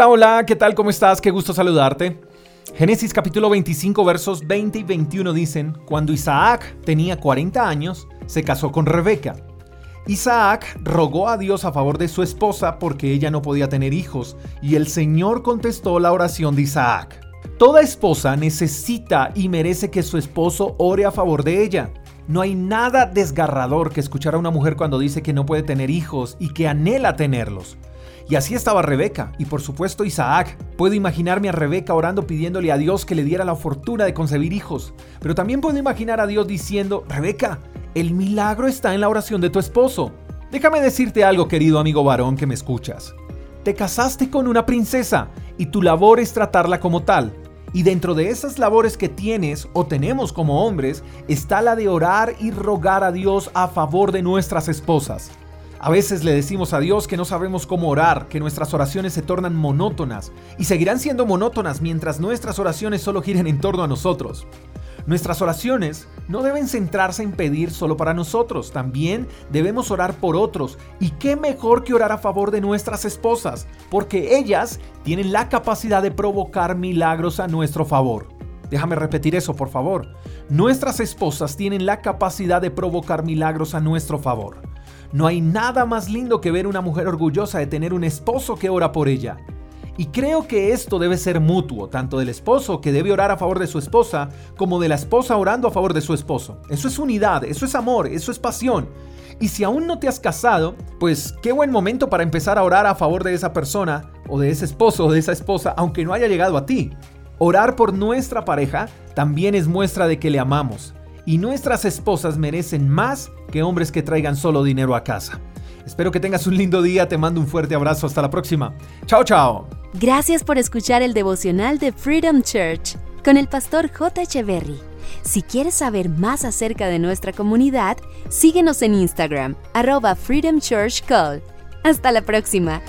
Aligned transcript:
Hola, 0.00 0.08
hola, 0.08 0.46
¿qué 0.46 0.56
tal? 0.56 0.74
¿Cómo 0.74 0.88
estás? 0.88 1.20
Qué 1.20 1.30
gusto 1.30 1.52
saludarte. 1.52 2.22
Génesis 2.74 3.12
capítulo 3.12 3.50
25 3.50 4.02
versos 4.02 4.46
20 4.46 4.78
y 4.78 4.82
21 4.82 5.34
dicen, 5.34 5.76
cuando 5.84 6.14
Isaac 6.14 6.74
tenía 6.86 7.20
40 7.20 7.68
años, 7.68 8.08
se 8.24 8.42
casó 8.42 8.72
con 8.72 8.86
Rebeca. 8.86 9.36
Isaac 10.06 10.80
rogó 10.82 11.28
a 11.28 11.36
Dios 11.36 11.66
a 11.66 11.72
favor 11.72 11.98
de 11.98 12.08
su 12.08 12.22
esposa 12.22 12.78
porque 12.78 13.12
ella 13.12 13.30
no 13.30 13.42
podía 13.42 13.68
tener 13.68 13.92
hijos, 13.92 14.38
y 14.62 14.76
el 14.76 14.86
Señor 14.86 15.42
contestó 15.42 16.00
la 16.00 16.12
oración 16.12 16.56
de 16.56 16.62
Isaac. 16.62 17.20
Toda 17.58 17.82
esposa 17.82 18.36
necesita 18.36 19.32
y 19.34 19.50
merece 19.50 19.90
que 19.90 20.02
su 20.02 20.16
esposo 20.16 20.76
ore 20.78 21.04
a 21.04 21.10
favor 21.10 21.44
de 21.44 21.62
ella. 21.62 21.92
No 22.26 22.40
hay 22.40 22.54
nada 22.54 23.04
desgarrador 23.04 23.92
que 23.92 24.00
escuchar 24.00 24.34
a 24.34 24.38
una 24.38 24.50
mujer 24.50 24.76
cuando 24.76 24.98
dice 24.98 25.20
que 25.20 25.34
no 25.34 25.44
puede 25.44 25.62
tener 25.62 25.90
hijos 25.90 26.38
y 26.40 26.54
que 26.54 26.68
anhela 26.68 27.16
tenerlos. 27.16 27.76
Y 28.30 28.36
así 28.36 28.54
estaba 28.54 28.80
Rebeca, 28.80 29.32
y 29.38 29.46
por 29.46 29.60
supuesto 29.60 30.04
Isaac. 30.04 30.56
Puedo 30.76 30.94
imaginarme 30.94 31.48
a 31.48 31.52
Rebeca 31.52 31.94
orando 31.94 32.28
pidiéndole 32.28 32.70
a 32.70 32.78
Dios 32.78 33.04
que 33.04 33.16
le 33.16 33.24
diera 33.24 33.44
la 33.44 33.56
fortuna 33.56 34.04
de 34.04 34.14
concebir 34.14 34.52
hijos. 34.52 34.94
Pero 35.18 35.34
también 35.34 35.60
puedo 35.60 35.76
imaginar 35.76 36.20
a 36.20 36.28
Dios 36.28 36.46
diciendo, 36.46 37.04
Rebeca, 37.08 37.58
el 37.96 38.14
milagro 38.14 38.68
está 38.68 38.94
en 38.94 39.00
la 39.00 39.08
oración 39.08 39.40
de 39.40 39.50
tu 39.50 39.58
esposo. 39.58 40.12
Déjame 40.52 40.80
decirte 40.80 41.24
algo, 41.24 41.48
querido 41.48 41.80
amigo 41.80 42.04
varón 42.04 42.36
que 42.36 42.46
me 42.46 42.54
escuchas. 42.54 43.16
Te 43.64 43.74
casaste 43.74 44.30
con 44.30 44.46
una 44.46 44.64
princesa 44.64 45.26
y 45.58 45.66
tu 45.66 45.82
labor 45.82 46.20
es 46.20 46.32
tratarla 46.32 46.78
como 46.78 47.02
tal. 47.02 47.34
Y 47.72 47.82
dentro 47.82 48.14
de 48.14 48.30
esas 48.30 48.60
labores 48.60 48.96
que 48.96 49.08
tienes 49.08 49.66
o 49.72 49.86
tenemos 49.86 50.32
como 50.32 50.64
hombres 50.64 51.02
está 51.26 51.62
la 51.62 51.74
de 51.74 51.88
orar 51.88 52.36
y 52.38 52.52
rogar 52.52 53.02
a 53.02 53.10
Dios 53.10 53.50
a 53.54 53.66
favor 53.66 54.12
de 54.12 54.22
nuestras 54.22 54.68
esposas. 54.68 55.32
A 55.82 55.88
veces 55.88 56.24
le 56.24 56.34
decimos 56.34 56.74
a 56.74 56.78
Dios 56.78 57.08
que 57.08 57.16
no 57.16 57.24
sabemos 57.24 57.66
cómo 57.66 57.88
orar, 57.88 58.28
que 58.28 58.38
nuestras 58.38 58.74
oraciones 58.74 59.14
se 59.14 59.22
tornan 59.22 59.56
monótonas 59.56 60.30
y 60.58 60.64
seguirán 60.64 60.98
siendo 60.98 61.24
monótonas 61.24 61.80
mientras 61.80 62.20
nuestras 62.20 62.58
oraciones 62.58 63.00
solo 63.00 63.22
giren 63.22 63.46
en 63.46 63.62
torno 63.62 63.82
a 63.82 63.88
nosotros. 63.88 64.46
Nuestras 65.06 65.40
oraciones 65.40 66.06
no 66.28 66.42
deben 66.42 66.68
centrarse 66.68 67.22
en 67.22 67.32
pedir 67.32 67.70
solo 67.70 67.96
para 67.96 68.12
nosotros, 68.12 68.72
también 68.72 69.26
debemos 69.50 69.90
orar 69.90 70.12
por 70.12 70.36
otros. 70.36 70.76
Y 71.00 71.12
qué 71.12 71.34
mejor 71.34 71.82
que 71.82 71.94
orar 71.94 72.12
a 72.12 72.18
favor 72.18 72.50
de 72.50 72.60
nuestras 72.60 73.06
esposas, 73.06 73.66
porque 73.90 74.36
ellas 74.36 74.80
tienen 75.02 75.32
la 75.32 75.48
capacidad 75.48 76.02
de 76.02 76.10
provocar 76.10 76.76
milagros 76.76 77.40
a 77.40 77.48
nuestro 77.48 77.86
favor. 77.86 78.28
Déjame 78.68 78.96
repetir 78.96 79.34
eso, 79.34 79.56
por 79.56 79.70
favor. 79.70 80.14
Nuestras 80.50 81.00
esposas 81.00 81.56
tienen 81.56 81.86
la 81.86 82.02
capacidad 82.02 82.60
de 82.60 82.70
provocar 82.70 83.24
milagros 83.24 83.74
a 83.74 83.80
nuestro 83.80 84.18
favor. 84.18 84.69
No 85.12 85.26
hay 85.26 85.40
nada 85.40 85.84
más 85.86 86.08
lindo 86.08 86.40
que 86.40 86.52
ver 86.52 86.66
una 86.66 86.80
mujer 86.80 87.08
orgullosa 87.08 87.58
de 87.58 87.66
tener 87.66 87.92
un 87.92 88.04
esposo 88.04 88.56
que 88.56 88.68
ora 88.68 88.92
por 88.92 89.08
ella. 89.08 89.38
Y 89.96 90.06
creo 90.06 90.46
que 90.46 90.72
esto 90.72 90.98
debe 90.98 91.16
ser 91.16 91.40
mutuo, 91.40 91.88
tanto 91.88 92.18
del 92.18 92.28
esposo 92.28 92.80
que 92.80 92.92
debe 92.92 93.12
orar 93.12 93.30
a 93.30 93.36
favor 93.36 93.58
de 93.58 93.66
su 93.66 93.78
esposa, 93.78 94.28
como 94.56 94.80
de 94.80 94.88
la 94.88 94.94
esposa 94.94 95.36
orando 95.36 95.68
a 95.68 95.72
favor 95.72 95.92
de 95.92 96.00
su 96.00 96.14
esposo. 96.14 96.62
Eso 96.70 96.88
es 96.88 96.98
unidad, 96.98 97.44
eso 97.44 97.66
es 97.66 97.74
amor, 97.74 98.06
eso 98.06 98.32
es 98.32 98.38
pasión. 98.38 98.88
Y 99.40 99.48
si 99.48 99.64
aún 99.64 99.86
no 99.86 99.98
te 99.98 100.08
has 100.08 100.20
casado, 100.20 100.76
pues 100.98 101.34
qué 101.42 101.52
buen 101.52 101.70
momento 101.70 102.08
para 102.08 102.22
empezar 102.22 102.56
a 102.56 102.62
orar 102.62 102.86
a 102.86 102.94
favor 102.94 103.24
de 103.24 103.34
esa 103.34 103.52
persona, 103.52 104.10
o 104.28 104.38
de 104.38 104.50
ese 104.50 104.64
esposo 104.64 105.06
o 105.06 105.12
de 105.12 105.18
esa 105.18 105.32
esposa, 105.32 105.74
aunque 105.76 106.04
no 106.04 106.12
haya 106.12 106.28
llegado 106.28 106.56
a 106.56 106.66
ti. 106.66 106.92
Orar 107.38 107.74
por 107.74 107.92
nuestra 107.92 108.44
pareja 108.44 108.88
también 109.14 109.54
es 109.54 109.66
muestra 109.66 110.06
de 110.06 110.18
que 110.18 110.30
le 110.30 110.38
amamos. 110.38 110.94
Y 111.30 111.38
nuestras 111.38 111.84
esposas 111.84 112.38
merecen 112.38 112.88
más 112.88 113.30
que 113.52 113.62
hombres 113.62 113.92
que 113.92 114.02
traigan 114.02 114.34
solo 114.34 114.64
dinero 114.64 114.96
a 114.96 115.04
casa. 115.04 115.38
Espero 115.86 116.10
que 116.10 116.18
tengas 116.18 116.44
un 116.48 116.56
lindo 116.56 116.82
día, 116.82 117.06
te 117.06 117.16
mando 117.18 117.40
un 117.40 117.46
fuerte 117.46 117.76
abrazo, 117.76 118.08
hasta 118.08 118.20
la 118.20 118.30
próxima. 118.30 118.74
Chao, 119.06 119.22
chao. 119.22 119.68
Gracias 119.94 120.42
por 120.42 120.58
escuchar 120.58 121.02
el 121.02 121.14
devocional 121.14 121.78
de 121.78 121.92
Freedom 121.92 122.42
Church 122.42 122.96
con 123.24 123.36
el 123.36 123.46
pastor 123.46 123.92
J. 123.92 124.22
Echeverry. 124.22 124.80
Si 125.22 125.42
quieres 125.42 125.74
saber 125.74 126.08
más 126.08 126.44
acerca 126.44 126.88
de 126.88 126.98
nuestra 126.98 127.32
comunidad, 127.32 127.96
síguenos 128.28 128.82
en 128.82 128.94
Instagram, 128.94 129.54
arroba 129.72 130.16
Freedom 130.16 130.58
Church 130.58 131.04
Call. 131.04 131.40
Hasta 131.84 132.10
la 132.10 132.22
próxima. 132.22 132.82